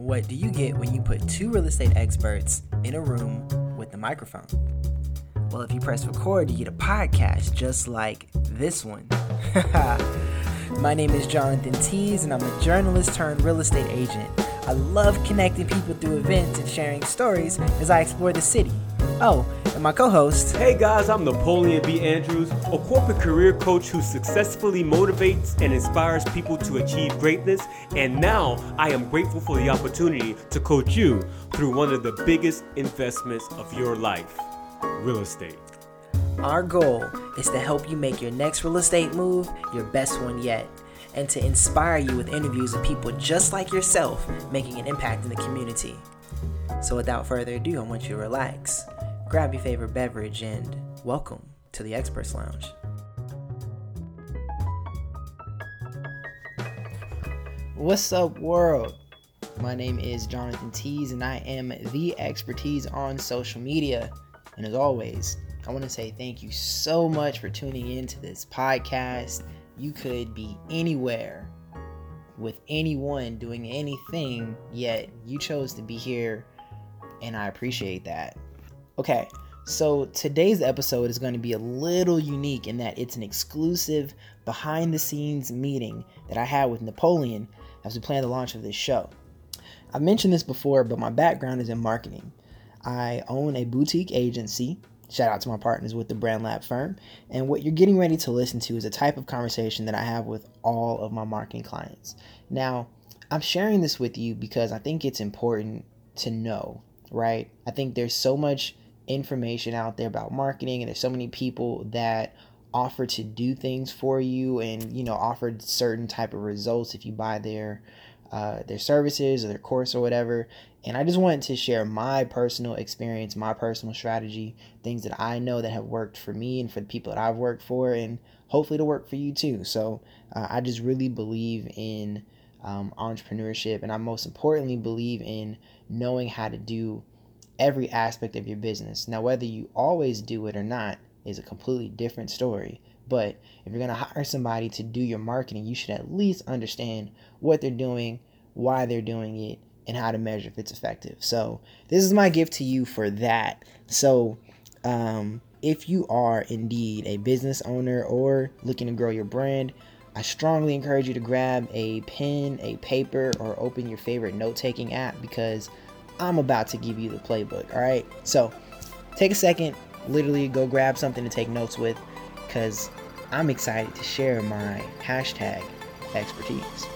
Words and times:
What 0.00 0.26
do 0.28 0.34
you 0.34 0.50
get 0.50 0.78
when 0.78 0.94
you 0.94 1.02
put 1.02 1.28
two 1.28 1.50
real 1.50 1.66
estate 1.66 1.94
experts 1.94 2.62
in 2.84 2.94
a 2.94 3.00
room 3.02 3.46
with 3.76 3.92
a 3.92 3.98
microphone? 3.98 4.46
Well, 5.50 5.60
if 5.60 5.72
you 5.72 5.78
press 5.78 6.06
record, 6.06 6.50
you 6.50 6.56
get 6.56 6.68
a 6.68 6.72
podcast 6.72 7.52
just 7.52 7.86
like 7.86 8.26
this 8.32 8.82
one. 8.82 9.06
My 10.80 10.94
name 10.94 11.10
is 11.10 11.26
Jonathan 11.26 11.74
Tees, 11.82 12.24
and 12.24 12.32
I'm 12.32 12.40
a 12.40 12.62
journalist 12.62 13.14
turned 13.14 13.42
real 13.42 13.60
estate 13.60 13.90
agent. 13.90 14.30
I 14.66 14.72
love 14.72 15.22
connecting 15.26 15.66
people 15.66 15.94
through 15.96 16.16
events 16.16 16.58
and 16.58 16.66
sharing 16.66 17.02
stories 17.02 17.60
as 17.78 17.90
I 17.90 18.00
explore 18.00 18.32
the 18.32 18.40
city. 18.40 18.72
Oh, 19.20 19.44
and 19.74 19.82
my 19.82 19.92
co 19.92 20.10
host. 20.10 20.56
Hey 20.56 20.76
guys, 20.76 21.08
I'm 21.08 21.24
Napoleon 21.24 21.82
B. 21.84 22.00
Andrews, 22.00 22.50
a 22.72 22.78
corporate 22.78 23.20
career 23.20 23.52
coach 23.52 23.88
who 23.88 24.02
successfully 24.02 24.82
motivates 24.82 25.60
and 25.60 25.72
inspires 25.72 26.24
people 26.26 26.56
to 26.58 26.78
achieve 26.78 27.18
greatness. 27.18 27.60
And 27.96 28.20
now 28.20 28.56
I 28.78 28.90
am 28.90 29.08
grateful 29.08 29.40
for 29.40 29.56
the 29.56 29.68
opportunity 29.68 30.34
to 30.50 30.60
coach 30.60 30.96
you 30.96 31.22
through 31.52 31.74
one 31.74 31.92
of 31.92 32.02
the 32.02 32.12
biggest 32.26 32.64
investments 32.76 33.46
of 33.52 33.72
your 33.74 33.96
life 33.96 34.38
real 35.02 35.20
estate. 35.20 35.58
Our 36.38 36.62
goal 36.62 37.04
is 37.38 37.48
to 37.50 37.58
help 37.58 37.88
you 37.90 37.96
make 37.96 38.20
your 38.22 38.30
next 38.30 38.64
real 38.64 38.76
estate 38.78 39.14
move 39.14 39.48
your 39.74 39.84
best 39.84 40.20
one 40.22 40.42
yet, 40.42 40.66
and 41.14 41.28
to 41.28 41.44
inspire 41.44 41.98
you 41.98 42.16
with 42.16 42.32
interviews 42.32 42.74
of 42.74 42.82
people 42.84 43.12
just 43.12 43.52
like 43.52 43.72
yourself 43.72 44.26
making 44.50 44.78
an 44.78 44.86
impact 44.86 45.24
in 45.24 45.30
the 45.30 45.36
community. 45.36 45.96
So, 46.82 46.96
without 46.96 47.26
further 47.26 47.54
ado, 47.54 47.78
I 47.78 47.82
want 47.82 48.04
you 48.04 48.10
to 48.10 48.16
relax, 48.16 48.82
grab 49.30 49.54
your 49.54 49.62
favorite 49.62 49.94
beverage, 49.94 50.42
and 50.42 50.74
welcome 51.04 51.40
to 51.70 51.84
the 51.84 51.94
Experts 51.94 52.34
Lounge. 52.34 52.66
What's 57.76 58.12
up, 58.12 58.36
world? 58.40 58.96
My 59.60 59.76
name 59.76 60.00
is 60.00 60.26
Jonathan 60.26 60.72
Tees, 60.72 61.12
and 61.12 61.22
I 61.22 61.36
am 61.46 61.68
the 61.68 62.12
ExperTease 62.18 62.92
on 62.92 63.18
social 63.18 63.60
media. 63.60 64.10
And 64.56 64.66
as 64.66 64.74
always, 64.74 65.36
I 65.64 65.70
want 65.70 65.84
to 65.84 65.88
say 65.90 66.12
thank 66.18 66.42
you 66.42 66.50
so 66.50 67.08
much 67.08 67.38
for 67.38 67.48
tuning 67.48 67.88
in 67.98 68.08
to 68.08 68.20
this 68.20 68.44
podcast. 68.46 69.44
You 69.78 69.92
could 69.92 70.34
be 70.34 70.58
anywhere 70.70 71.48
with 72.36 72.60
anyone 72.68 73.36
doing 73.36 73.64
anything, 73.68 74.56
yet 74.72 75.08
you 75.24 75.38
chose 75.38 75.72
to 75.74 75.82
be 75.82 75.96
here, 75.96 76.44
and 77.22 77.36
I 77.36 77.46
appreciate 77.46 78.04
that. 78.06 78.36
Okay, 78.98 79.28
so 79.64 80.06
today's 80.06 80.60
episode 80.60 81.10
is 81.10 81.18
going 81.18 81.32
to 81.32 81.38
be 81.38 81.52
a 81.52 81.58
little 81.58 82.18
unique 82.18 82.66
in 82.66 82.76
that 82.78 82.98
it's 82.98 83.16
an 83.16 83.22
exclusive 83.22 84.14
behind 84.44 84.92
the 84.92 84.98
scenes 84.98 85.52
meeting 85.52 86.04
that 86.28 86.36
I 86.36 86.44
had 86.44 86.66
with 86.66 86.82
Napoleon 86.82 87.48
as 87.84 87.94
we 87.94 88.00
plan 88.00 88.22
the 88.22 88.28
launch 88.28 88.54
of 88.54 88.62
this 88.62 88.74
show. 88.74 89.08
I've 89.94 90.02
mentioned 90.02 90.32
this 90.32 90.42
before, 90.42 90.84
but 90.84 90.98
my 90.98 91.08
background 91.08 91.60
is 91.60 91.68
in 91.68 91.78
marketing. 91.78 92.32
I 92.84 93.22
own 93.28 93.56
a 93.56 93.64
boutique 93.64 94.12
agency. 94.12 94.78
Shout 95.08 95.32
out 95.32 95.40
to 95.42 95.48
my 95.48 95.56
partners 95.56 95.94
with 95.94 96.08
the 96.08 96.14
Brand 96.14 96.42
Lab 96.42 96.62
firm. 96.62 96.96
And 97.30 97.48
what 97.48 97.62
you're 97.62 97.72
getting 97.72 97.96
ready 97.96 98.16
to 98.18 98.30
listen 98.30 98.60
to 98.60 98.76
is 98.76 98.84
a 98.84 98.90
type 98.90 99.16
of 99.16 99.26
conversation 99.26 99.86
that 99.86 99.94
I 99.94 100.02
have 100.02 100.26
with 100.26 100.46
all 100.62 100.98
of 100.98 101.12
my 101.12 101.24
marketing 101.24 101.62
clients. 101.62 102.16
Now, 102.50 102.88
I'm 103.30 103.40
sharing 103.40 103.80
this 103.80 103.98
with 103.98 104.18
you 104.18 104.34
because 104.34 104.72
I 104.72 104.78
think 104.78 105.04
it's 105.04 105.20
important 105.20 105.84
to 106.16 106.30
know, 106.30 106.82
right? 107.10 107.48
I 107.66 107.70
think 107.70 107.94
there's 107.94 108.14
so 108.14 108.36
much 108.36 108.74
information 109.14 109.74
out 109.74 109.96
there 109.96 110.06
about 110.06 110.32
marketing 110.32 110.82
and 110.82 110.88
there's 110.88 110.98
so 110.98 111.10
many 111.10 111.28
people 111.28 111.84
that 111.90 112.34
offer 112.72 113.04
to 113.04 113.24
do 113.24 113.54
things 113.54 113.90
for 113.90 114.20
you 114.20 114.60
and 114.60 114.92
you 114.92 115.02
know 115.02 115.14
offer 115.14 115.52
certain 115.58 116.06
type 116.06 116.32
of 116.34 116.40
results 116.40 116.94
if 116.94 117.04
you 117.04 117.12
buy 117.12 117.38
their 117.38 117.82
uh, 118.30 118.62
their 118.68 118.78
services 118.78 119.44
or 119.44 119.48
their 119.48 119.58
course 119.58 119.94
or 119.94 120.00
whatever 120.00 120.46
and 120.84 120.96
I 120.96 121.04
just 121.04 121.18
wanted 121.18 121.42
to 121.42 121.56
share 121.56 121.84
my 121.84 122.24
personal 122.24 122.74
experience, 122.74 123.36
my 123.36 123.52
personal 123.52 123.94
strategy, 123.94 124.56
things 124.82 125.02
that 125.02 125.20
I 125.20 125.38
know 125.38 125.60
that 125.60 125.70
have 125.70 125.84
worked 125.84 126.16
for 126.16 126.32
me 126.32 126.60
and 126.60 126.72
for 126.72 126.80
the 126.80 126.86
people 126.86 127.12
that 127.12 127.20
I've 127.20 127.36
worked 127.36 127.62
for, 127.62 127.92
and 127.92 128.18
hopefully 128.48 128.78
to 128.78 128.84
work 128.84 129.08
for 129.08 129.16
you 129.16 129.32
too. 129.32 129.64
So 129.64 130.00
uh, 130.34 130.46
I 130.48 130.62
just 130.62 130.80
really 130.80 131.08
believe 131.08 131.70
in 131.76 132.22
um, 132.64 132.94
entrepreneurship, 132.98 133.82
and 133.82 133.92
I 133.92 133.98
most 133.98 134.24
importantly 134.24 134.76
believe 134.76 135.20
in 135.20 135.58
knowing 135.88 136.28
how 136.28 136.48
to 136.48 136.56
do 136.56 137.02
every 137.60 137.88
aspect 137.90 138.34
of 138.34 138.48
your 138.48 138.56
business. 138.56 139.06
Now, 139.06 139.20
whether 139.20 139.44
you 139.44 139.68
always 139.74 140.22
do 140.22 140.46
it 140.46 140.56
or 140.56 140.64
not 140.64 140.98
is 141.24 141.38
a 141.38 141.42
completely 141.42 141.88
different 141.88 142.30
story. 142.30 142.80
But 143.08 143.36
if 143.64 143.72
you're 143.72 143.78
going 143.78 143.88
to 143.88 143.94
hire 143.94 144.24
somebody 144.24 144.68
to 144.70 144.82
do 144.82 145.00
your 145.00 145.18
marketing, 145.18 145.66
you 145.66 145.74
should 145.74 145.90
at 145.90 146.12
least 146.12 146.42
understand 146.48 147.10
what 147.40 147.60
they're 147.60 147.70
doing, 147.70 148.20
why 148.54 148.86
they're 148.86 149.02
doing 149.02 149.38
it, 149.38 149.58
and 149.86 149.96
how 149.96 150.12
to 150.12 150.18
measure 150.18 150.48
if 150.48 150.58
it's 150.58 150.72
effective. 150.72 151.16
So 151.20 151.60
this 151.88 152.04
is 152.04 152.12
my 152.12 152.28
gift 152.28 152.54
to 152.54 152.64
you 152.64 152.84
for 152.84 153.10
that. 153.10 153.64
So 153.88 154.38
um, 154.84 155.40
if 155.62 155.88
you 155.88 156.06
are 156.08 156.42
indeed 156.42 157.06
a 157.06 157.16
business 157.18 157.60
owner 157.62 158.04
or 158.04 158.52
looking 158.62 158.86
to 158.86 158.92
grow 158.92 159.10
your 159.10 159.24
brand, 159.24 159.72
I 160.14 160.22
strongly 160.22 160.74
encourage 160.74 161.08
you 161.08 161.14
to 161.14 161.20
grab 161.20 161.68
a 161.72 162.00
pen, 162.02 162.58
a 162.62 162.76
paper, 162.78 163.32
or 163.38 163.58
open 163.58 163.88
your 163.88 163.98
favorite 163.98 164.34
note 164.34 164.56
taking 164.56 164.92
app 164.92 165.20
because 165.20 165.70
I'm 166.20 166.38
about 166.38 166.68
to 166.68 166.76
give 166.76 166.98
you 166.98 167.08
the 167.08 167.18
playbook. 167.18 167.74
All 167.74 167.80
right. 167.80 168.06
So 168.24 168.52
take 169.16 169.32
a 169.32 169.34
second, 169.34 169.74
literally 170.06 170.48
go 170.48 170.66
grab 170.66 170.98
something 170.98 171.24
to 171.24 171.30
take 171.30 171.48
notes 171.48 171.78
with 171.78 171.98
because 172.46 172.90
I'm 173.32 173.48
excited 173.48 173.94
to 173.94 174.04
share 174.04 174.42
my 174.42 174.84
hashtag 175.00 175.64
ExperTease. 176.12 176.86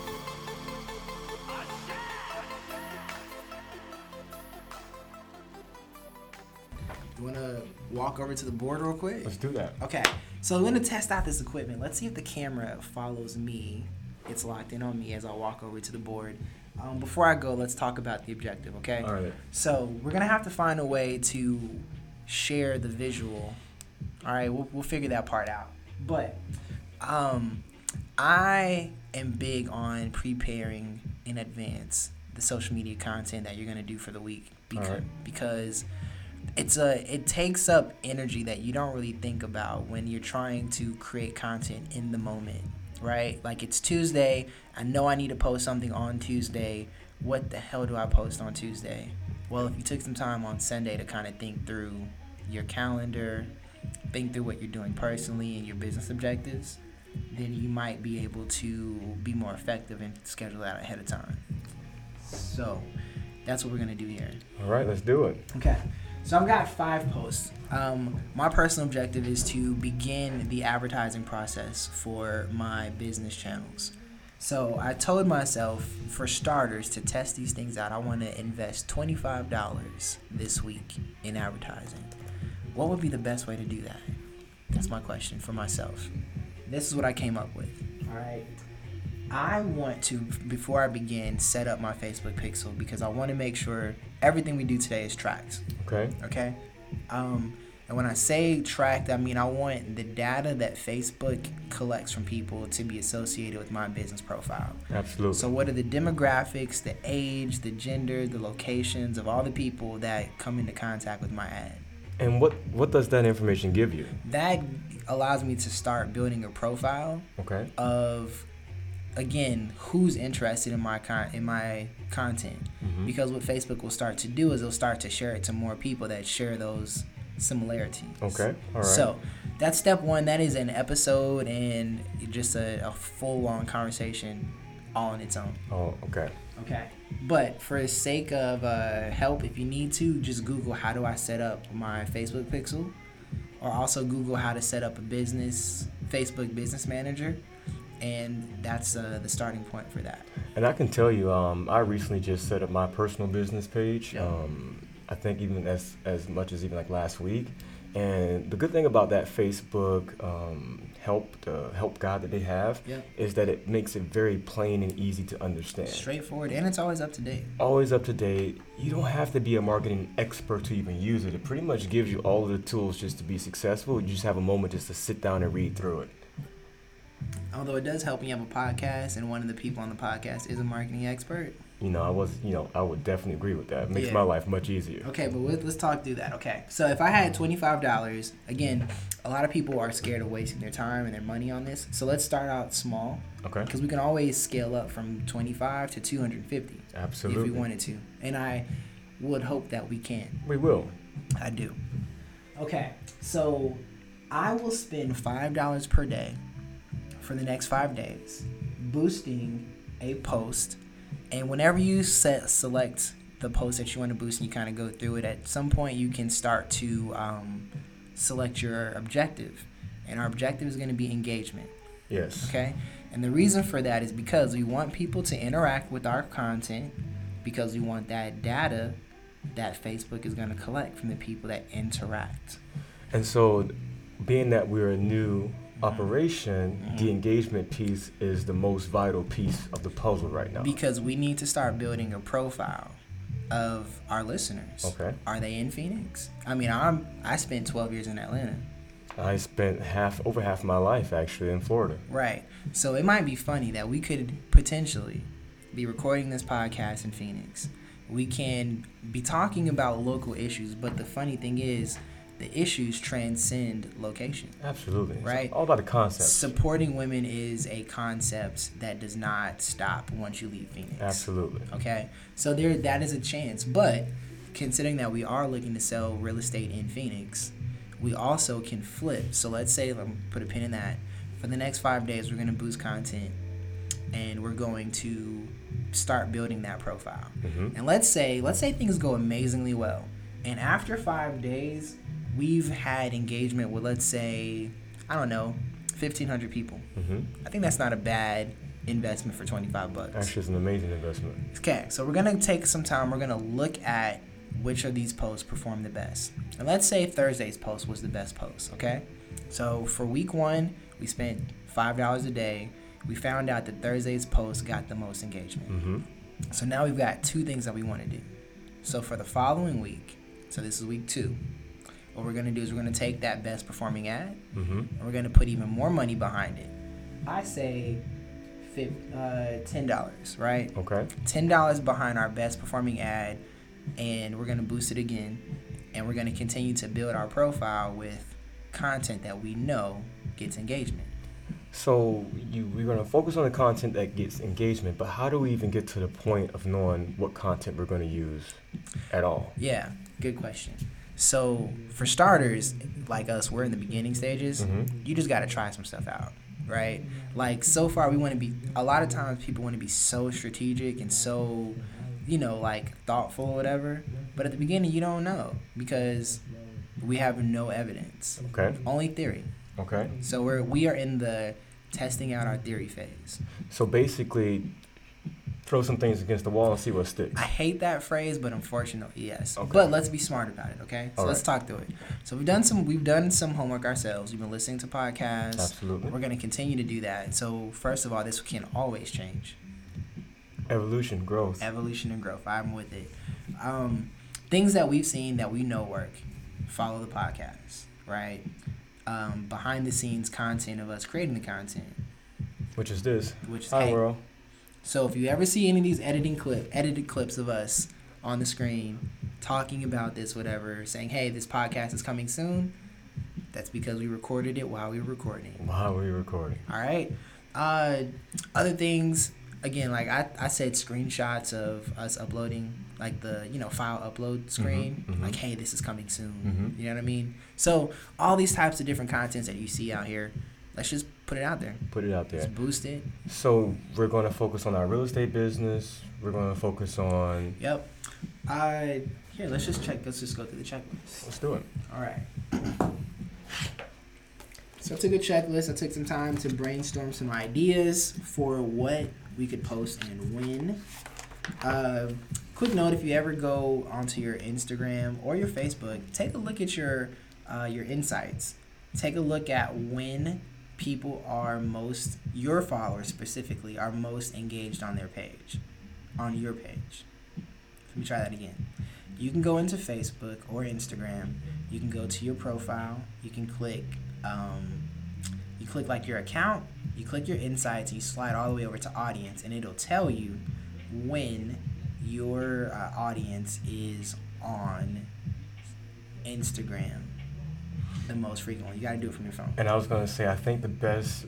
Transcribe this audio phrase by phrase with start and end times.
[7.17, 9.25] You want to walk over to the board real quick?
[9.25, 9.75] Let's do that.
[9.81, 10.03] Okay,
[10.43, 11.81] so we're gonna test out this equipment.
[11.81, 13.85] Let's see if the camera follows me.
[14.29, 16.37] It's locked in on me as I walk over to the board.
[16.85, 19.03] Um, before I go, let's talk about the objective, okay?
[19.07, 19.33] All right.
[19.53, 21.59] So we're gonna have to find a way to
[22.27, 23.55] share the visual.
[24.27, 25.71] All right, we'll, we'll figure that part out.
[26.07, 26.37] But
[27.01, 27.65] um,
[28.19, 33.97] I am big on preparing in advance the social media content that you're gonna do
[33.97, 35.25] for the week because right.
[35.25, 35.85] because
[36.57, 40.69] it's a it takes up energy that you don't really think about when you're trying
[40.69, 42.63] to create content in the moment
[43.05, 43.41] right?
[43.45, 44.49] Like it's tuesday.
[44.77, 46.89] I know i need to post something on tuesday.
[47.21, 49.13] What the hell do i post on tuesday?
[49.51, 51.93] Well if you took some time on sunday to kind of think through
[52.51, 53.47] your calendar
[54.13, 56.79] think through what you're doing personally and your business objectives
[57.33, 61.37] then you might be able to be more effective and schedule that ahead of time.
[62.23, 62.83] So
[63.45, 64.31] that's what we're going to do here.
[64.63, 65.53] All right, let's do it.
[65.57, 65.77] Okay.
[66.25, 67.53] So I've got five posts.
[67.71, 73.93] Um, my personal objective is to begin the advertising process for my business channels.
[74.39, 78.89] So I told myself, for starters, to test these things out, I want to invest
[78.89, 82.05] $25 this week in advertising.
[82.73, 84.01] What would be the best way to do that?
[84.71, 86.09] That's my question for myself.
[86.67, 87.71] This is what I came up with.
[88.09, 88.47] All right.
[89.31, 93.35] I want to, before I begin, set up my Facebook pixel because I want to
[93.35, 95.61] make sure everything we do today is tracked.
[95.87, 96.11] Okay.
[96.25, 96.55] Okay.
[97.11, 97.57] Um,
[97.89, 102.25] and when I say tracked, I mean I want the data that Facebook collects from
[102.25, 104.75] people to be associated with my business profile.
[104.91, 105.35] Absolutely.
[105.37, 109.99] So, what are the demographics, the age, the gender, the locations of all the people
[109.99, 111.79] that come into contact with my ad?
[112.21, 114.07] and what what does that information give you?
[114.27, 114.61] That
[115.09, 117.69] allows me to start building a profile Okay.
[117.77, 118.47] of
[119.17, 123.07] again who's interested in my con in my content Mhm.
[123.07, 125.77] because what Facebook will start to do is it'll start to share it to more
[125.77, 127.05] people that share those
[127.39, 128.05] similarities.
[128.23, 128.55] Okay.
[128.75, 128.85] All right.
[128.85, 129.19] So
[129.59, 130.25] that's step one.
[130.27, 132.01] That is an episode and
[132.31, 134.49] just a, a full on conversation
[134.95, 135.53] all on its own.
[135.73, 136.29] Oh, okay.
[136.63, 136.85] Okay.
[137.23, 141.05] But for the sake of uh, help, if you need to, just Google how do
[141.05, 142.93] I set up my Facebook pixel,
[143.61, 147.37] or also Google how to set up a business Facebook Business Manager,
[148.05, 150.21] and that's uh, the starting point for that.
[150.57, 154.13] And I can tell you, um, I recently just set up my personal business page.
[154.13, 154.27] Yeah.
[154.27, 157.47] Um, I think even as as much as even like last week.
[157.95, 162.83] And the good thing about that Facebook um, help the help guide that they have
[162.87, 163.01] Yeah.
[163.17, 165.89] is that it makes it very plain and easy to understand.
[165.89, 167.45] Straightforward, and it's always up to date.
[167.61, 168.61] Always up to date.
[168.79, 171.35] You don't have to be a marketing expert to even use it.
[171.35, 174.01] It pretty much gives you all of the tools just to be successful.
[174.01, 176.11] You just have a moment just to sit down and read through it.
[177.57, 179.89] Although it does help when you have a podcast, and one of the people on
[179.89, 181.53] the podcast is a marketing expert.
[181.81, 183.85] You know, I was, you know, I would definitely agree with that.
[183.85, 184.15] It makes Yeah.
[184.15, 185.05] my life much easier.
[185.09, 186.33] Okay, but let- let's talk through that.
[186.35, 188.89] Okay, so if I had twenty five dollars, again,
[189.25, 191.87] a lot of people are scared of wasting their time and their money on this.
[191.91, 193.65] So let's start out small Okay.
[193.65, 197.43] because we can always scale up from twenty five to two hundred fifty Absolutely.
[197.43, 198.65] if we wanted to, and I
[199.21, 200.41] would hope that we can.
[200.47, 200.89] We will.
[201.41, 201.75] I do.
[202.61, 202.91] Okay,
[203.21, 203.77] so
[204.31, 206.35] I will spend five dollars per day
[207.25, 208.45] for the next five days,
[208.79, 210.77] boosting a post,
[211.33, 214.69] and whenever you set select the post that you want to boost, and you kind
[214.69, 215.25] of go through it.
[215.25, 217.71] At some point, you can start to um,
[218.15, 219.67] select your objective,
[220.07, 221.69] and our objective is going to be engagement.
[222.09, 222.49] Yes.
[222.49, 222.75] Okay,
[223.13, 226.93] and the reason for that is because we want people to interact with our content,
[227.43, 228.95] because we want that data
[229.57, 232.59] that Facebook is going to collect from the people that interact.
[233.13, 233.69] And so,
[234.25, 236.99] being that we're a new operation, Mhm.
[236.99, 240.63] the engagement piece is the most vital piece of the puzzle right now.
[240.63, 242.91] Because we need to start building a profile
[243.51, 244.85] of our listeners.
[244.85, 245.15] Okay.
[245.27, 246.31] Are they in Phoenix?
[246.47, 248.57] I mean, I'm I spent 12 years in Atlanta.
[249.17, 251.99] I spent half, over half my life actually in Florida.
[252.11, 252.45] Right.
[252.73, 255.23] So it might be funny that we could potentially
[255.75, 257.69] be recording this podcast in Phoenix.
[258.09, 261.99] We can be talking about local issues, but the funny thing is,
[262.39, 264.49] the issues transcend location.
[264.63, 265.17] Absolutely.
[265.17, 265.53] It's Right.
[265.53, 266.29] all about the concept.
[266.29, 271.01] Supporting women is a concept that does not stop once you leave Phoenix.
[271.01, 271.63] Absolutely.
[271.73, 274.07] Okay, so there that is a chance, but
[274.53, 277.53] considering that we are looking to sell real estate in Phoenix,
[278.01, 279.33] we also can flip.
[279.35, 280.99] So let's say, let me put a pin in that.
[281.39, 283.31] For the next five days, we're going to boost content,
[284.13, 285.47] and we're going to
[285.93, 287.31] start building that profile.
[287.43, 290.05] hmm And let's say, let's say things go amazingly well,
[290.45, 291.97] and after five days,
[292.37, 294.71] we've had engagement with, let's say,
[295.09, 295.55] I don't know,
[295.95, 296.79] fifteen hundred people.
[296.95, 298.55] hmm I think that's not a bad
[298.87, 300.15] investment for twenty five bucks.
[300.15, 301.37] Actually, it's an amazing investment.
[301.59, 303.11] Okay, so we're gonna take some time.
[303.11, 304.21] We're gonna look at
[304.63, 306.33] which of these posts perform the best.
[306.59, 308.73] And let's say Thursday's post was the best post.
[308.75, 309.03] Okay,
[309.49, 312.71] so for week one, we spent five dollars a day.
[313.07, 315.69] We found out that Thursday's post got the most engagement.
[315.69, 315.99] hmm
[316.53, 318.21] So now we've got two things that we want to do.
[318.83, 320.19] So for the following week,
[320.51, 321.37] so this is week two.
[322.15, 325.13] What we're gonna do is we're gonna take that best performing ad hmm and we're
[325.13, 326.71] gonna put even more money behind it.
[327.27, 327.99] I say,
[329.15, 330.77] uh, ten dollars, right?
[330.77, 331.07] Okay.
[331.27, 333.39] ten dollars behind our best performing ad,
[333.99, 335.39] and we're gonna boost it again,
[335.95, 338.35] and we're gonna continue to build our profile with
[338.73, 340.03] content that we know
[340.37, 341.07] gets engagement.
[341.71, 345.51] So you we're gonna focus on the content that gets engagement, but how do we
[345.53, 348.55] even get to the point of knowing what content we're gonna use
[349.13, 349.53] at all?
[349.57, 349.91] Yeah,
[350.21, 350.75] good question.
[351.17, 352.75] So for starters,
[353.09, 354.63] like us, we're in the beginning stages.
[354.65, 355.07] Mhm.
[355.07, 356.33] You just gotta try some stuff out,
[356.67, 357.03] right?
[357.35, 358.53] Like so far, we want to be.
[358.77, 361.75] A lot of times, people want to be so strategic and so,
[362.27, 364.03] you know, like thoughtful or whatever.
[364.37, 366.41] But at the beginning, you don't know because
[367.03, 368.77] we have no evidence, Okay.
[368.87, 369.45] only theory.
[369.79, 370.09] Okay.
[370.21, 371.55] So we're we are in the
[371.93, 373.41] testing out our theory phase.
[373.71, 374.73] So basically,
[375.67, 377.41] throw some things against the wall and see what sticks.
[377.41, 379.57] I hate that phrase, but unfortunately, yes.
[379.57, 379.71] Okay.
[379.73, 381.11] But let's be smart about it, okay?
[381.17, 381.89] So All let's talk through it.
[382.23, 384.31] So we've done some we've done some homework ourselves.
[384.33, 385.59] We've been listening to podcasts.
[385.61, 386.11] Absolutely.
[386.11, 387.35] We're gonna continue to do that.
[387.35, 389.57] So first of all, this can always change.
[390.71, 391.63] Evolution, growth.
[391.63, 392.47] Evolution and growth.
[392.47, 393.11] I'm with it.
[393.63, 394.11] Um,
[394.51, 396.13] things that we've seen that we know work.
[396.69, 398.41] Follow the podcast, right?
[399.07, 401.95] Um, behind the scenes content of us creating the content,
[402.75, 403.35] Which is this.
[403.47, 404.17] which is Hi, hey, world.
[404.85, 407.89] So if you ever see any of these editing clip edited clips of us
[408.23, 409.11] on the screen
[409.41, 412.75] talking about this, whatever, saying, "Hey, this podcast is coming soon,"
[413.53, 415.55] that's because we recorded it while we were recording.
[415.67, 416.59] While we were recording.
[416.71, 417.11] All right.
[417.55, 418.05] Uh,
[418.55, 423.71] other things, again, like I, I said, screenshots of us uploading, like the you know
[423.71, 425.23] file upload screen, mhm.
[425.23, 426.75] like hey, this is coming soon.
[426.77, 426.79] Mhm.
[426.79, 427.35] You know what I mean?
[427.57, 430.33] So all these types of different contents that you see out here,
[430.77, 431.75] let's just put it out there.
[431.91, 432.41] Put it out there.
[432.41, 433.03] Let's boost it.
[433.29, 436.01] So we're going to focus on our real estate business.
[436.21, 437.55] We're going to focus on.
[437.61, 437.89] Yep.
[438.49, 438.87] Uh,
[439.33, 440.01] here, let's just check.
[440.05, 441.25] Let's just go through the checklist.
[441.25, 441.63] Let's do it.
[441.95, 442.21] All right.
[444.81, 445.71] So I took a checklist.
[445.71, 450.83] I took some time to brainstorm some ideas for what we could post and when.
[451.63, 452.11] Uh,
[452.55, 456.61] quick note: If you ever go onto your Instagram or your Facebook, take a look
[456.61, 457.11] at your
[457.51, 458.57] uh, your insights.
[458.97, 460.43] Take a look at when
[460.77, 465.59] people are most your followers specifically are most engaged on their page,
[466.19, 467.05] on your page.
[467.89, 468.67] Let me try that again.
[469.19, 471.35] You can go into Facebook or Instagram.
[471.71, 473.03] You can go to your profile.
[473.23, 473.85] You can click.
[474.25, 474.89] Um,
[475.61, 476.65] you click like your account.
[476.97, 477.93] You click your insights.
[477.93, 480.39] You slide all the way over to audience, and it'll tell you
[480.93, 481.57] when
[482.05, 485.07] your uh, audience is on
[486.27, 487.03] Instagram
[488.09, 488.77] the most frequently.
[488.77, 489.53] You got to do it from your phone.
[489.57, 491.27] And I was going to say, I think the best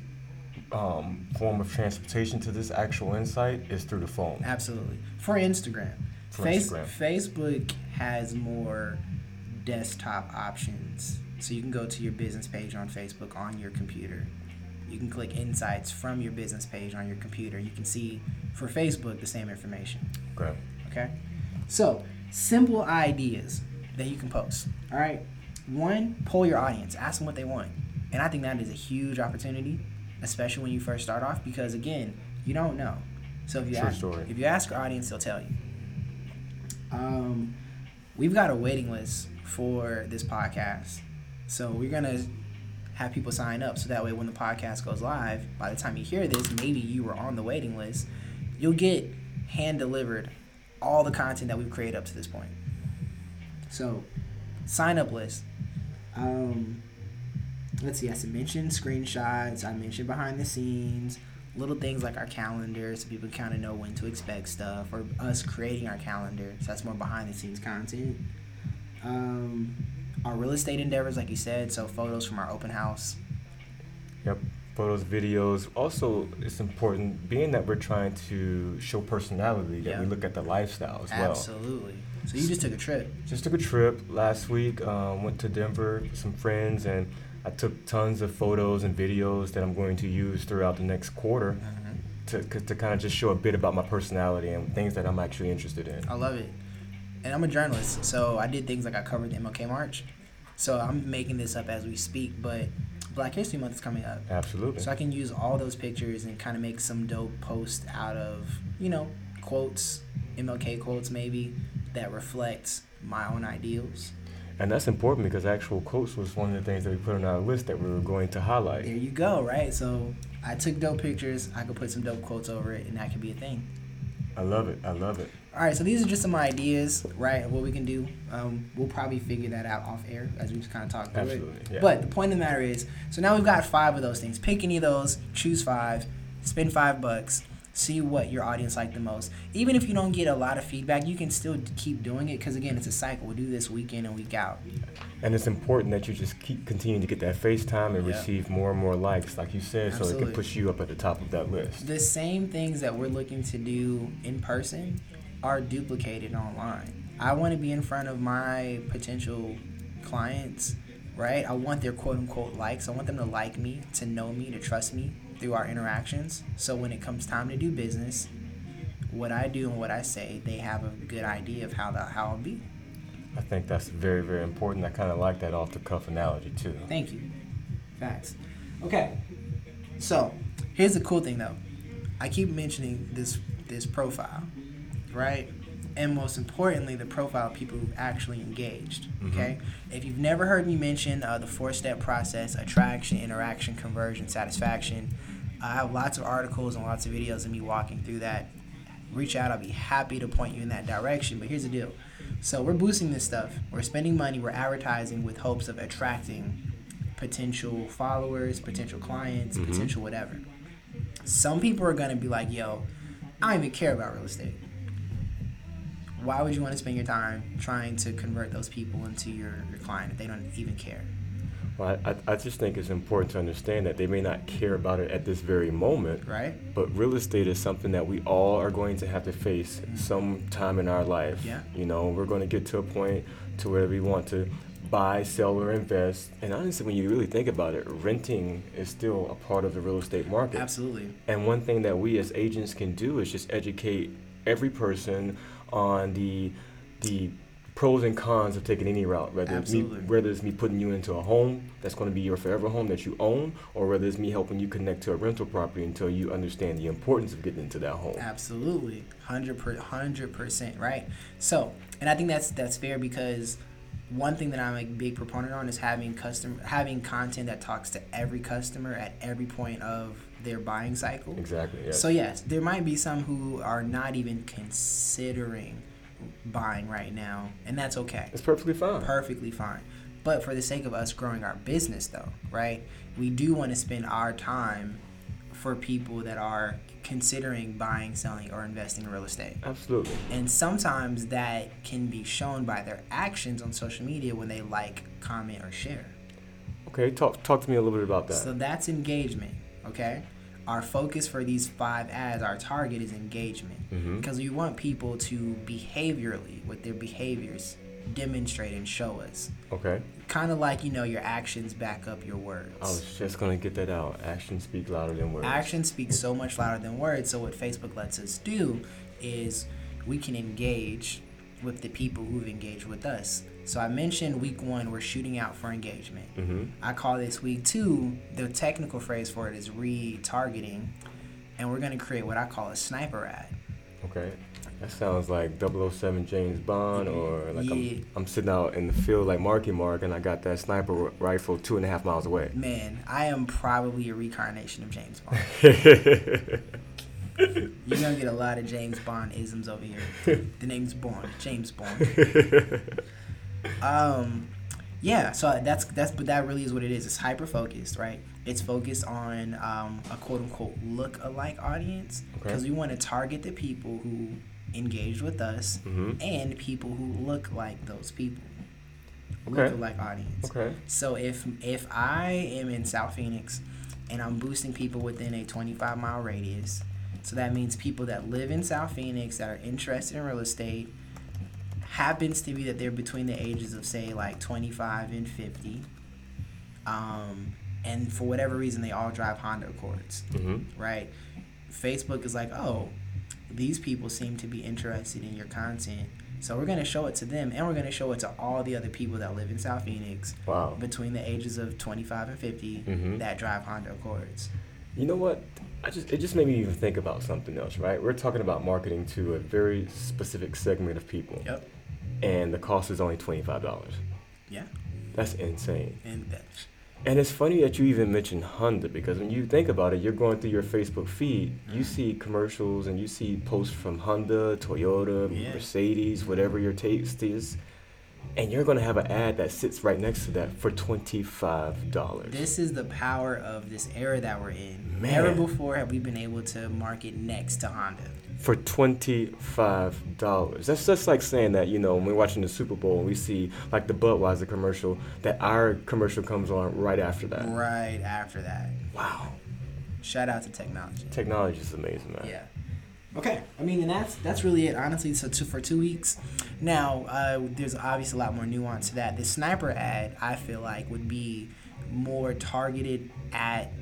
[0.72, 4.42] um, form of transportation to this actual insight is through the phone.
[4.44, 4.98] Absolutely.
[5.18, 5.94] For Instagram.
[6.30, 6.86] For Face- Instagram.
[6.86, 8.98] Facebook has more
[9.64, 11.18] desktop options.
[11.38, 14.26] So you can go to your business page on Facebook on your computer.
[14.88, 17.58] You can click insights from your business page on your computer.
[17.58, 18.20] You can see
[18.54, 20.00] for Facebook the same information.
[20.38, 20.56] Okay.
[20.90, 21.10] Okay?
[21.66, 23.60] So, simple ideas
[23.96, 24.68] that you can post.
[24.92, 25.22] All right?
[25.66, 27.68] One, poll your audience, ask them what they want.
[28.12, 29.80] And I think that is a huge opportunity,
[30.22, 32.96] especially when you first start off, because again, you don't know.
[33.46, 34.26] So if you True ask, story.
[34.28, 35.48] if you ask your audience, they'll tell you.
[36.92, 37.54] Um,
[38.16, 41.00] we've got a waiting list for this podcast,
[41.46, 42.22] so we're gonna
[42.94, 45.96] have people sign up so that way when the podcast goes live, by the time
[45.96, 48.06] you hear this, maybe you were on the waiting list,
[48.58, 49.08] you'll get
[49.48, 50.30] hand delivered
[50.80, 52.48] all the content that we've created up to this point.
[53.70, 54.04] So,
[54.66, 55.42] sign up list.
[56.14, 56.82] Um,
[57.82, 58.10] let's see.
[58.10, 59.64] I mentioned screenshots.
[59.64, 61.18] I mentioned behind the scenes,
[61.56, 65.04] little things like our calendar, so people kind of know when to expect stuff, or
[65.20, 66.54] us creating our calendar.
[66.60, 68.16] So that's more behind the scenes content.
[69.04, 69.74] Um,
[70.24, 73.16] our real estate endeavors, like you said, so photos from our open house.
[74.24, 74.38] Yep.
[74.74, 75.68] Photos, videos.
[75.74, 80.00] Also, it's important, being that we're trying to show personality, that Yeah.
[80.00, 81.30] we look at the lifestyle as well.
[81.30, 81.94] Absolutely.
[82.26, 83.12] So you just took a trip.
[83.24, 84.84] Just took a trip last week.
[84.86, 87.10] Um, went to Denver with some friends, and
[87.44, 91.10] I took tons of photos and videos that I'm going to use throughout the next
[91.10, 91.56] quarter
[92.26, 95.18] to, to kind of just show a bit about my personality and things that I'm
[95.18, 96.08] actually interested in.
[96.08, 96.50] I love it.
[97.24, 100.04] And I'm a journalist, so I did things like I covered the MLK March.
[100.56, 102.68] So I'm making this up as we speak, but
[103.14, 104.22] Black History Month is coming up.
[104.30, 104.80] Absolutely.
[104.80, 108.16] So I can use all those pictures and kind of make some dope post out
[108.16, 108.48] of,
[108.80, 109.08] you know,
[109.40, 110.02] quotes,
[110.36, 111.54] MLK quotes maybe,
[111.96, 114.12] that reflects my own ideals.
[114.58, 117.24] And that's important because actual quotes was one of the things that we put on
[117.24, 118.84] our list that we were going to highlight.
[118.84, 119.72] There you go, right?
[119.74, 123.12] So I took dope pictures, I could put some dope quotes over it, and that
[123.12, 123.68] could be a thing.
[124.36, 124.78] I love it.
[124.84, 125.30] I love it.
[125.54, 128.06] All right, so these are just some ideas, right, what we can do.
[128.30, 131.22] Um, we'll probably figure that out off air as we just kind of talk through
[131.22, 131.68] Absolutely, it.
[131.72, 131.80] yeah.
[131.80, 134.38] But the point of the matter is, so now we've got five of those things.
[134.38, 136.04] Pick any of those, choose five,
[136.42, 137.42] spend five bucks,
[137.76, 139.30] see what your audience like the most.
[139.52, 142.38] Even if you don't get a lot of feedback, you can still keep doing it
[142.38, 143.26] because again, it's a cycle.
[143.26, 144.60] We'll do this week in and week out.
[145.22, 148.16] And it's important that you just keep continuing to get that FaceTime and Yeah.
[148.16, 150.88] receive more and more likes, like you said, so it can push you up at
[150.88, 151.86] the top of that list.
[151.86, 155.00] The same things that we're looking to do in person
[155.42, 157.10] are duplicated online.
[157.20, 159.56] I want to be in front of my potential
[160.02, 160.76] clients,
[161.16, 161.44] right?
[161.48, 162.88] I want their quote unquote likes.
[162.88, 166.42] I want them to like me, to know me, to trust me through our interactions.
[166.56, 168.28] So when it comes time to do business,
[169.10, 172.04] what I do and what I say, they have a good idea of how the
[172.04, 172.60] how I'll be.
[173.36, 174.84] I think that's very, very important.
[174.84, 176.78] I kind of like that off the cuff analogy too.
[176.88, 177.30] Thank you.
[178.00, 178.34] Facts.
[178.82, 179.18] Okay.
[179.98, 180.34] So
[180.74, 181.56] here's the cool thing though.
[182.20, 183.38] I keep mentioning this
[183.68, 184.42] this profile,
[185.12, 185.50] right?
[185.96, 189.06] And most importantly, the profile of people who've actually engaged.
[189.28, 189.58] Okay.
[189.90, 195.14] If you've never heard me mention uh, the four step process: attraction, interaction, conversion, satisfaction.
[195.62, 198.48] I have lots of articles and lots of videos of me walking through that.
[199.12, 199.50] Reach out.
[199.50, 201.38] I'll be happy to point you in that direction.
[201.38, 201.92] But here's the deal.
[202.42, 203.54] So we're boosting this stuff.
[203.70, 204.38] We're spending money.
[204.38, 206.72] We're advertising with hopes of attracting
[207.16, 209.66] potential followers, potential clients, Mhm.
[209.70, 210.38] potential whatever.
[211.24, 212.82] Some people are gonna be like, "Yo,
[213.42, 214.54] I don't even care about real estate.
[216.22, 219.54] Why would you want to spend your time trying to convert those people into your,
[219.70, 221.02] your client if they don't even care?"
[221.78, 224.98] Well, I, I just think it's important to understand that they may not care about
[224.98, 226.54] it at this very moment, right?
[226.74, 229.98] but real estate is something that we all are going to have to face mm.
[229.98, 231.44] sometime in our life.
[231.44, 231.60] Yeah.
[231.74, 233.24] You know, we're going to get to a point
[233.58, 234.48] to where we want to
[234.90, 236.30] buy, sell, or invest.
[236.40, 239.80] And honestly, when you really think about it, renting is still a part of the
[239.80, 240.60] real estate market.
[240.60, 241.12] Absolutely.
[241.26, 244.10] And one thing that we as agents can do is just educate
[244.46, 245.36] every person
[245.76, 246.50] on the
[247.02, 247.30] the
[247.74, 249.34] pros and cons of taking any route.
[249.34, 252.22] Whether it's me, whether it's me putting you into a home that's going to be
[252.22, 255.16] your forever home that you own, or whether it's me helping you connect to a
[255.16, 258.16] rental property until you understand the importance of getting into that home.
[258.18, 261.06] Absolutely, hundred per hundred percent right.
[261.38, 263.58] So, and I think that's that's fair because
[264.08, 267.90] one thing that I'm a big proponent on is having custom having content that talks
[267.90, 270.16] to every customer at every point of
[270.46, 271.38] their buying cycle.
[271.38, 271.80] Exactly.
[271.84, 272.00] Yes.
[272.00, 275.82] So yes, there might be some who are not even considering
[276.46, 278.30] buying right now, and that's okay.
[278.32, 279.02] it's perfectly fine.
[279.02, 279.80] perfectly fine.
[280.24, 282.82] But for the sake of us growing our business, though, right,
[283.18, 284.98] we do want to spend our time
[285.52, 289.56] for people that are considering buying, selling, or investing in real estate.
[289.62, 290.12] Absolutely.
[290.30, 295.04] And sometimes that can be shown by their actions on social media when they like,
[295.20, 296.06] comment, or share.
[296.88, 297.10] Okay.
[297.10, 298.34] Talk talk to me a little bit about that.
[298.34, 299.54] So that's engagement,
[299.86, 300.22] okay?
[300.66, 303.90] Our focus for these five ads, our target is engagement.
[303.92, 304.20] Mhm.
[304.20, 307.76] Because we want people to behaviorally, with their behaviors,
[308.14, 309.50] demonstrate and show us.
[309.72, 310.00] okay.
[310.28, 312.70] Kind of like, you know, your actions back up your words.
[312.80, 314.20] I was just gonna get that out.
[314.24, 315.46] Actions speak louder than words.
[315.46, 317.30] Actions speak so much louder than words.
[317.30, 318.80] So, what Facebook lets us do
[319.20, 319.66] is
[320.06, 321.20] we can engage
[321.62, 323.42] with the people who've engaged with us.
[323.66, 326.34] So, I mentioned week one, we're shooting out for engagement.
[326.36, 326.64] Mm-hmm.
[326.82, 330.86] I call this week two, the technical phrase for it is retargeting.
[331.58, 333.48] And we're going to create what I call a sniper ad.
[334.04, 334.30] Okay.
[334.80, 337.72] That sounds like 007 James Bond, or like Yeah.
[337.72, 341.10] I'm, I'm sitting out in the field like Marky Mark, and I got that sniper
[341.18, 342.50] rifle two and a half miles away.
[342.54, 345.38] Man, I am probably a reincarnation of James Bond.
[347.38, 350.00] You're going to get a lot of James Bond isms over here.
[350.60, 351.98] The name's Bond, James Bond.
[353.82, 354.48] um
[355.02, 358.20] yeah so that's that's but that really is what it is it's hyper focused right
[358.46, 362.42] it's focused on um, a quote unquote look alike audience Okay.
[362.44, 364.28] because we want to target the people who
[364.74, 366.22] engage with us Mhm.
[366.22, 368.42] and people who look like those people
[369.48, 369.64] Okay.
[369.64, 370.74] look alike audience Okay.
[370.86, 373.60] so if if i am in south phoenix
[374.10, 376.82] and i'm boosting people within a 25 mile radius
[377.22, 380.88] so that means people that live in south phoenix that are interested in real estate
[381.96, 385.80] happens to be that they're between the ages of say like 25 and 50
[386.86, 387.54] um,
[387.84, 390.80] and for whatever reason they all drive honda accords Mm-hmm.
[390.80, 391.08] right
[391.72, 392.88] facebook is like oh
[393.50, 396.08] these people seem to be interested in your content
[396.40, 398.30] so we're going to show it to them and we're going to show it to
[398.38, 400.76] all the other people that live in south phoenix Wow.
[400.78, 403.18] between the ages of 25 and 50 Mhm.
[403.20, 404.50] that drive honda accords
[404.96, 405.42] You know what?
[405.84, 408.02] I just it just made me even think about something else, right?
[408.02, 411.68] We're talking about marketing to a very specific segment of people, yep
[412.22, 413.94] and the cost is only twenty five dollars.
[414.48, 414.64] yeah
[415.14, 415.98] That's insane.
[416.04, 416.44] and that,
[417.04, 420.12] And it's funny that you even mentioned Honda because when you think about it, you're
[420.24, 421.84] going through your Facebook feed, you Mhm.
[421.84, 425.52] see commercials and you see posts from Honda, Toyota, Yeah.
[425.54, 427.56] Mercedes, whatever your taste is,
[428.36, 432.30] and you're going to have an ad that sits right next to that for $25.
[432.30, 435.12] this is the power of this era that we're in Man.
[435.12, 438.02] never before have we been able to market next to honda
[438.38, 440.64] for $25.
[440.66, 443.14] That's just like saying that, you know, when we're watching the Super Bowl and we
[443.14, 447.48] see like the Budweiser commercial, that our commercial comes on right after that.
[447.48, 449.32] right after that Wow.
[450.02, 452.26] shout out to technology Technology is amazing, man.
[452.28, 452.42] Yeah.
[453.16, 453.42] Okay.
[453.58, 455.14] I mean, and that's that's really it, honestly.
[455.14, 456.18] So two, for two weeks.
[456.60, 459.16] Now, uh, there's obviously a lot more nuance to that.
[459.16, 461.48] The sniper ad, I feel like, would be
[461.90, 463.72] more targeted at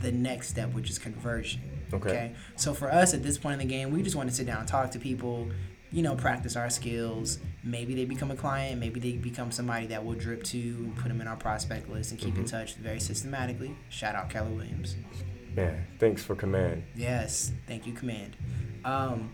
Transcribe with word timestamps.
the 0.00 0.12
next 0.12 0.48
step, 0.48 0.72
which 0.74 0.90
is 0.90 0.98
conversion. 0.98 1.62
Okay. 1.92 2.32
So 2.56 2.74
for 2.74 2.90
us 2.92 3.14
at 3.14 3.22
this 3.22 3.38
point 3.38 3.60
in 3.60 3.66
the 3.68 3.72
game, 3.72 3.92
we 3.92 4.02
just 4.02 4.16
want 4.16 4.28
to 4.28 4.34
sit 4.34 4.46
down 4.46 4.58
and 4.60 4.68
talk 4.68 4.90
to 4.92 4.98
people. 4.98 5.50
You 5.92 6.02
know, 6.02 6.16
practice 6.16 6.56
our 6.56 6.68
skills. 6.70 7.38
Maybe 7.62 7.94
they 7.94 8.04
become 8.04 8.32
a 8.32 8.34
client. 8.36 8.80
Maybe 8.80 8.98
they 8.98 9.12
become 9.12 9.52
somebody 9.52 9.86
that 9.86 10.04
we'll 10.04 10.18
drip 10.18 10.42
to 10.44 10.58
and 10.58 10.96
put 10.96 11.06
them 11.06 11.20
in 11.20 11.28
our 11.28 11.36
prospect 11.36 11.88
list 11.88 12.10
and 12.10 12.18
keep 12.20 12.36
in 12.36 12.42
Mhm. 12.44 12.50
touch 12.50 12.74
very 12.74 12.98
systematically. 12.98 13.76
Shout 13.90 14.16
out 14.16 14.28
Keller 14.28 14.50
Williams. 14.50 14.96
Man, 15.54 15.86
thanks 15.98 16.22
for 16.22 16.34
command. 16.34 16.84
Yes, 16.96 17.52
thank 17.66 17.86
you, 17.86 17.92
command. 17.92 18.36
Um, 18.84 19.32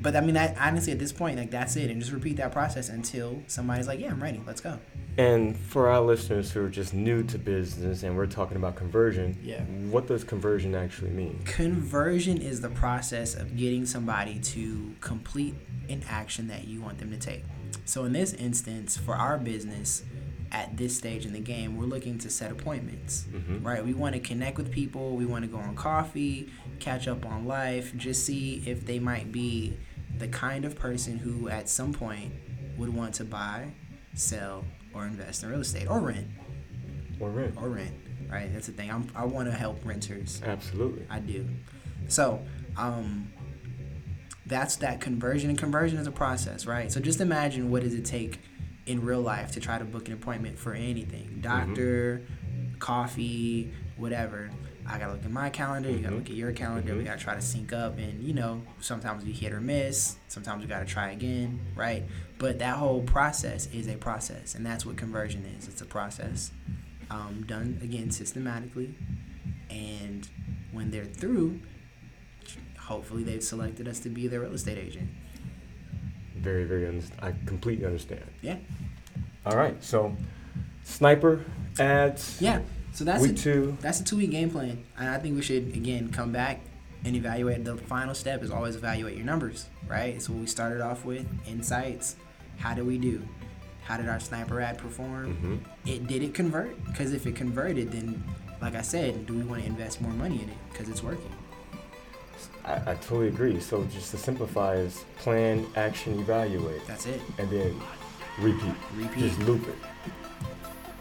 but 0.00 0.14
I 0.14 0.20
mean, 0.20 0.36
I, 0.36 0.54
honestly, 0.54 0.92
at 0.92 0.98
this 1.00 1.12
point, 1.12 1.38
like 1.38 1.50
that's 1.50 1.74
it, 1.76 1.90
and 1.90 2.00
just 2.00 2.12
repeat 2.12 2.36
that 2.36 2.52
process 2.52 2.88
until 2.88 3.42
somebody's 3.48 3.88
like, 3.88 3.98
"Yeah, 3.98 4.10
I'm 4.10 4.22
ready. 4.22 4.40
Let's 4.46 4.60
go." 4.60 4.78
And 5.16 5.56
for 5.56 5.88
our 5.88 6.00
listeners 6.00 6.52
who 6.52 6.64
are 6.64 6.68
just 6.68 6.94
new 6.94 7.24
to 7.24 7.38
business 7.38 8.04
and 8.04 8.16
we're 8.16 8.26
talking 8.26 8.56
about 8.56 8.76
conversion, 8.76 9.36
Yeah. 9.42 9.62
what 9.90 10.06
does 10.06 10.22
conversion 10.22 10.76
actually 10.76 11.10
mean? 11.10 11.40
Conversion 11.44 12.38
is 12.38 12.60
the 12.60 12.68
process 12.68 13.34
of 13.34 13.56
getting 13.56 13.84
somebody 13.84 14.38
to 14.38 14.94
complete 15.00 15.56
an 15.88 16.04
action 16.08 16.46
that 16.46 16.68
you 16.68 16.80
want 16.80 16.98
them 16.98 17.10
to 17.10 17.16
take. 17.16 17.42
So 17.84 18.04
in 18.04 18.12
this 18.12 18.32
instance, 18.34 18.96
for 18.96 19.16
our 19.16 19.38
business, 19.38 20.04
at 20.52 20.76
this 20.76 20.96
stage 20.96 21.26
in 21.26 21.32
the 21.32 21.40
game, 21.40 21.76
we're 21.76 21.84
looking 21.84 22.18
to 22.18 22.30
set 22.30 22.50
appointments. 22.50 23.26
Mhm. 23.32 23.64
Right? 23.64 23.84
We 23.84 23.92
want 23.94 24.14
to 24.14 24.20
connect 24.20 24.56
with 24.56 24.70
people. 24.70 25.16
We 25.16 25.26
want 25.26 25.44
to 25.44 25.50
go 25.50 25.58
on 25.58 25.74
coffee, 25.74 26.48
catch 26.78 27.06
up 27.08 27.26
on 27.26 27.46
life, 27.46 27.94
just 27.96 28.24
see 28.24 28.62
if 28.66 28.86
they 28.86 28.98
might 28.98 29.30
be 29.32 29.76
the 30.18 30.28
kind 30.28 30.64
of 30.64 30.74
person 30.74 31.18
who, 31.18 31.48
at 31.48 31.68
some 31.68 31.92
point, 31.92 32.32
would 32.76 32.88
want 32.94 33.14
to 33.16 33.24
buy, 33.24 33.72
sell, 34.14 34.64
or 34.94 35.06
invest 35.06 35.42
in 35.42 35.50
real 35.50 35.60
estate 35.60 35.86
or 35.88 36.00
rent. 36.00 36.26
or 37.20 37.30
rent. 37.30 37.54
or 37.56 37.68
rent. 37.68 37.94
Right, 38.30 38.52
that's 38.52 38.66
the 38.66 38.72
thing. 38.72 38.90
I'm, 38.90 39.06
I 39.14 39.24
want 39.24 39.50
to 39.50 39.56
help 39.56 39.80
renters. 39.84 40.40
Absolutely. 40.44 41.04
I 41.10 41.18
do. 41.18 41.46
So, 42.08 42.42
um, 42.76 43.32
that's 44.46 44.76
that 44.76 45.00
conversion, 45.00 45.50
and 45.50 45.58
conversion 45.58 45.98
is 45.98 46.06
a 46.06 46.10
process, 46.12 46.64
right? 46.66 46.90
So 46.92 47.00
just 47.00 47.20
imagine 47.20 47.70
what 47.70 47.82
does 47.82 47.94
it 47.94 48.04
take 48.04 48.40
in 48.88 49.04
real 49.04 49.20
life 49.20 49.52
to 49.52 49.60
try 49.60 49.78
to 49.78 49.84
book 49.84 50.08
an 50.08 50.14
appointment 50.14 50.58
for 50.58 50.72
anything, 50.72 51.26
mm-hmm. 51.26 51.40
doctor, 51.42 52.22
coffee, 52.78 53.72
whatever. 53.96 54.50
I 54.86 54.98
gotta 54.98 55.12
look 55.12 55.24
at 55.24 55.30
my 55.30 55.50
calendar. 55.50 55.90
You 55.90 55.96
gotta 55.96 56.08
mm-hmm. 56.08 56.16
look 56.16 56.30
at 56.30 56.36
your 56.36 56.52
calendar. 56.52 56.92
We 56.92 57.00
mm-hmm. 57.00 57.08
gotta 57.08 57.20
try 57.20 57.34
to 57.34 57.42
sync 57.42 57.74
up, 57.74 57.98
and 57.98 58.22
you 58.22 58.32
know, 58.32 58.62
sometimes 58.80 59.24
we 59.24 59.32
hit 59.32 59.52
or 59.52 59.60
miss. 59.60 60.16
Sometimes 60.28 60.62
we 60.62 60.68
gotta 60.68 60.86
try 60.86 61.10
again, 61.10 61.60
right? 61.76 62.04
But 62.38 62.58
that 62.60 62.76
whole 62.76 63.02
process 63.02 63.66
is 63.72 63.86
a 63.86 63.96
process, 63.96 64.54
and 64.54 64.64
that's 64.64 64.86
what 64.86 64.96
conversion 64.96 65.44
is. 65.58 65.68
It's 65.68 65.82
a 65.82 65.86
process 65.86 66.50
um, 67.10 67.44
done 67.46 67.78
again 67.82 68.10
systematically, 68.10 68.94
and 69.68 70.26
when 70.72 70.90
they're 70.90 71.04
through, 71.04 71.60
hopefully 72.78 73.22
they've 73.22 73.44
selected 73.44 73.86
us 73.86 74.00
to 74.00 74.08
be 74.08 74.26
their 74.26 74.40
real 74.40 74.54
estate 74.54 74.78
agent. 74.78 75.10
Very, 76.40 76.64
very. 76.64 77.02
I 77.20 77.32
completely 77.46 77.84
understand. 77.86 78.24
Yeah, 78.42 78.56
All 79.46 79.56
right. 79.56 79.82
So, 79.82 80.14
sniper 80.84 81.44
ads. 81.78 82.38
yeah. 82.40 82.60
So 82.92 83.04
that's 83.04 83.22
Week 83.22 83.32
a, 83.32 83.34
two. 83.34 83.76
that's 83.80 84.00
a 84.00 84.04
two 84.04 84.16
week 84.16 84.30
game 84.30 84.50
plan, 84.50 84.82
and 84.98 85.08
I 85.08 85.18
think 85.18 85.36
we 85.36 85.42
should 85.42 85.68
again 85.76 86.10
come 86.10 86.32
back 86.32 86.60
and 87.04 87.14
evaluate. 87.14 87.64
The 87.64 87.76
final 87.76 88.14
step 88.14 88.42
is 88.42 88.50
always 88.50 88.74
evaluate 88.76 89.16
your 89.16 89.24
numbers, 89.26 89.66
right? 89.86 90.20
So 90.20 90.32
we 90.32 90.46
started 90.46 90.80
off 90.80 91.04
with 91.04 91.26
insights. 91.46 92.16
How 92.56 92.74
did 92.74 92.86
we 92.86 92.98
do? 92.98 93.22
How 93.84 93.96
did 93.98 94.08
our 94.08 94.18
sniper 94.18 94.60
ad 94.60 94.78
perform? 94.78 95.62
Mhm. 95.86 95.88
It 95.92 96.06
did 96.08 96.22
it 96.22 96.34
convert? 96.34 96.82
Because 96.86 97.12
if 97.12 97.26
it 97.26 97.36
converted, 97.36 97.92
then 97.92 98.22
like 98.60 98.74
I 98.74 98.82
said, 98.82 99.26
do 99.26 99.34
we 99.34 99.44
want 99.44 99.62
to 99.62 99.68
invest 99.68 100.00
more 100.00 100.12
money 100.12 100.42
in 100.42 100.48
it? 100.48 100.56
Because 100.72 100.88
it's 100.88 101.02
working. 101.02 101.30
I, 102.64 102.74
I 102.92 102.94
totally 102.96 103.28
agree. 103.28 103.60
So 103.60 103.84
just 103.84 104.10
to 104.12 104.16
simplify 104.18 104.74
is 104.74 105.04
plan, 105.18 105.66
action, 105.76 106.18
evaluate, 106.20 106.86
That's 106.86 107.06
it. 107.06 107.20
and 107.38 107.48
then 107.50 107.80
repeat. 108.38 108.74
Repeat. 108.96 109.18
Just 109.20 109.38
loop 109.40 109.66
it. 109.68 109.76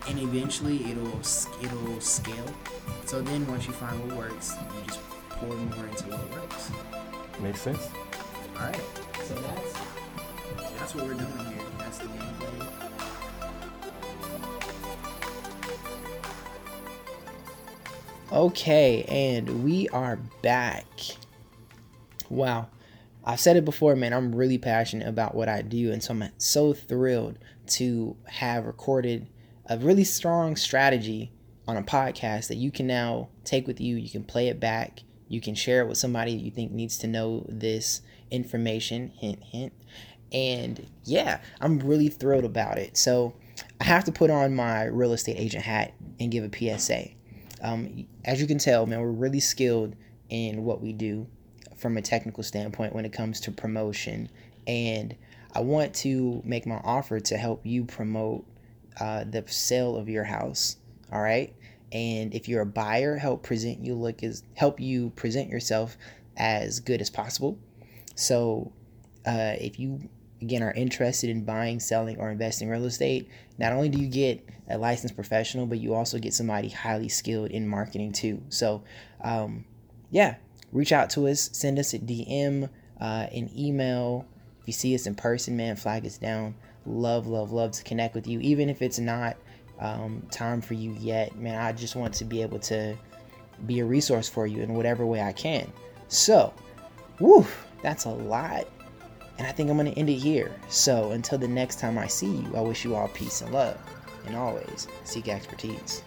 and 0.08 0.20
eventually 0.20 0.84
it'll 0.92 1.20
it'll 1.62 2.00
scale. 2.02 2.46
So 3.06 3.22
then 3.22 3.46
once 3.48 3.68
you 3.68 3.74
find 3.74 4.00
what 4.08 4.18
works, 4.18 4.56
you 4.76 4.86
just 4.88 5.02
pour 5.30 5.50
more 5.54 5.86
into 5.88 6.04
what 6.06 6.32
works. 6.42 6.72
Makes 7.42 7.62
sense. 7.62 7.88
All 8.56 8.64
right. 8.66 8.82
So 9.26 9.36
that's 9.36 9.74
that's 10.80 10.96
what 10.96 11.06
we're 11.06 11.14
doing 11.14 11.46
here. 11.52 11.66
That's 11.80 11.98
the 12.00 12.08
game 12.08 12.34
plan. 12.40 12.68
Okay, 18.32 19.04
and 19.08 19.64
we 19.64 19.88
are 19.90 20.18
back. 20.42 20.86
Wow. 22.30 22.68
I've 23.24 23.42
said 23.42 23.58
it 23.58 23.66
before, 23.66 23.96
man. 23.96 24.14
I'm 24.14 24.34
really 24.34 24.58
passionate 24.58 25.08
about 25.08 25.36
what 25.36 25.50
I 25.50 25.62
do, 25.62 25.92
and 25.92 26.02
so 26.02 26.14
I'm 26.14 26.30
so 26.38 26.74
thrilled 26.74 27.38
to 27.68 28.16
have 28.26 28.66
recorded 28.66 29.28
a 29.66 29.78
really 29.78 30.06
strong 30.06 30.56
strategy 30.56 31.32
on 31.68 31.76
a 31.76 31.84
podcast 31.84 32.48
that 32.48 32.56
you 32.56 32.72
can 32.72 32.88
now 32.88 33.28
take 33.44 33.68
with 33.68 33.82
you. 33.82 33.98
You 33.98 34.10
can 34.10 34.24
play 34.24 34.48
it 34.48 34.62
back. 34.62 35.04
You 35.28 35.42
can 35.42 35.56
share 35.56 35.82
it 35.82 35.90
with 35.90 35.98
somebody 35.98 36.38
that 36.38 36.44
you 36.44 36.52
think 36.52 36.72
needs 36.72 36.98
to 37.00 37.08
know 37.08 37.46
this 37.50 38.02
information. 38.32 39.12
Hint, 39.18 39.44
hint. 39.44 39.74
And 40.32 40.88
yeah, 41.04 41.42
I'm 41.60 41.80
really 41.80 42.08
thrilled 42.08 42.46
about 42.46 42.78
it. 42.78 42.96
So 42.96 43.34
I 43.82 43.84
have 43.84 44.06
to 44.06 44.12
put 44.14 44.30
on 44.30 44.56
my 44.56 44.86
real 44.86 45.12
estate 45.12 45.38
agent 45.38 45.66
hat 45.66 45.94
and 46.20 46.32
give 46.32 46.46
a 46.46 46.78
PSA. 46.78 47.10
Um, 47.62 48.08
as 48.24 48.40
you 48.40 48.48
can 48.48 48.58
tell, 48.58 48.86
man, 48.86 49.02
we're 49.02 49.12
really 49.12 49.42
skilled 49.42 49.96
in 50.30 50.64
what 50.64 50.82
we 50.82 50.94
do 50.94 51.28
from 51.78 51.98
a 51.98 52.02
technical 52.02 52.44
standpoint 52.44 52.94
when 52.94 53.06
it 53.06 53.14
comes 53.14 53.40
to 53.42 53.52
promotion. 53.52 54.30
And 54.66 55.16
I 55.54 55.62
want 55.62 55.94
to 55.96 56.42
make 56.44 56.66
my 56.66 56.82
offer 56.84 57.20
to 57.20 57.38
help 57.38 57.66
you 57.66 57.86
promote 57.86 58.46
uh, 59.00 59.24
the 59.24 59.44
sale 59.48 59.96
of 59.96 60.10
your 60.10 60.24
house. 60.24 60.78
All 61.12 61.22
right. 61.22 61.54
And 61.92 62.34
if 62.34 62.50
you're 62.50 62.62
a 62.62 62.66
buyer, 62.66 63.16
help 63.16 63.44
present 63.44 63.84
you 63.84 63.96
look 63.96 64.24
as 64.24 64.44
help 64.56 64.80
you 64.80 65.12
present 65.12 65.50
yourself 65.50 65.98
as 66.36 66.80
good 66.80 67.00
as 67.00 67.10
possible. 67.10 67.58
So 68.16 68.74
uh, 69.26 69.56
if 69.60 69.80
you 69.80 70.10
again 70.42 70.64
are 70.64 70.74
interested 70.74 71.30
in 71.30 71.46
buying, 71.46 71.80
selling, 71.80 72.18
or 72.18 72.30
investing 72.30 72.70
real 72.70 72.86
estate, 72.86 73.30
not 73.58 73.72
only 73.72 73.90
do 73.90 74.00
you 74.00 74.08
get 74.08 74.48
a 74.70 74.78
licensed 74.78 75.16
professional, 75.16 75.66
but 75.66 75.80
you 75.80 75.94
also 75.94 76.20
get 76.20 76.34
somebody 76.34 76.70
highly 76.70 77.10
skilled 77.10 77.52
in 77.52 77.68
marketing 77.68 78.12
too. 78.12 78.42
So, 78.50 78.84
um, 79.24 79.66
yeah, 80.12 80.36
reach 80.72 80.92
out 80.92 81.10
to 81.12 81.28
us, 81.28 81.50
send 81.54 81.80
us 81.80 81.94
a 81.94 82.00
DM, 82.00 82.70
uh, 83.00 83.28
an 83.32 83.50
email. 83.58 84.26
If 84.62 84.68
you 84.68 84.74
see 84.74 84.96
us 84.96 85.08
in 85.08 85.16
person, 85.16 85.58
man, 85.58 85.76
flag 85.76 86.06
us 86.06 86.18
down. 86.18 86.56
Love, 86.86 87.28
love, 87.28 87.52
love 87.52 87.72
to 87.74 87.84
connect 87.84 88.16
with 88.16 88.28
you, 88.28 88.40
even 88.40 88.70
if 88.70 88.82
it's 88.82 89.00
not 89.00 89.38
um, 89.80 90.24
time 90.32 90.62
for 90.62 90.74
you 90.74 90.96
yet, 91.00 91.36
man. 91.38 91.60
I 91.62 91.72
just 91.72 91.96
want 91.96 92.14
to 92.16 92.26
be 92.26 92.42
able 92.42 92.60
to 92.60 92.96
be 93.66 93.80
a 93.80 93.86
resource 93.86 94.30
for 94.30 94.48
you 94.48 94.62
in 94.62 94.74
whatever 94.74 95.06
way 95.06 95.22
I 95.22 95.34
can. 95.34 95.72
So, 96.08 96.54
woo, 97.20 97.46
that's 97.82 98.06
a 98.06 98.10
lot. 98.10 98.68
And 99.38 99.46
I 99.46 99.52
think 99.52 99.70
I'm 99.70 99.78
going 99.78 99.92
to 99.92 100.00
end 100.00 100.10
it 100.10 100.16
here. 100.16 100.56
So 100.68 101.12
until 101.12 101.38
the 101.38 101.48
next 101.48 101.80
time 101.80 101.98
I 101.98 102.08
see 102.08 102.38
you, 102.38 102.56
I 102.56 102.62
wish 102.62 102.84
you 102.84 102.96
all 102.96 103.08
peace 103.10 103.42
and 103.42 103.52
love. 103.52 103.78
And 104.26 104.36
always 104.36 104.88
seek 105.04 105.30
expertise. 105.30 106.02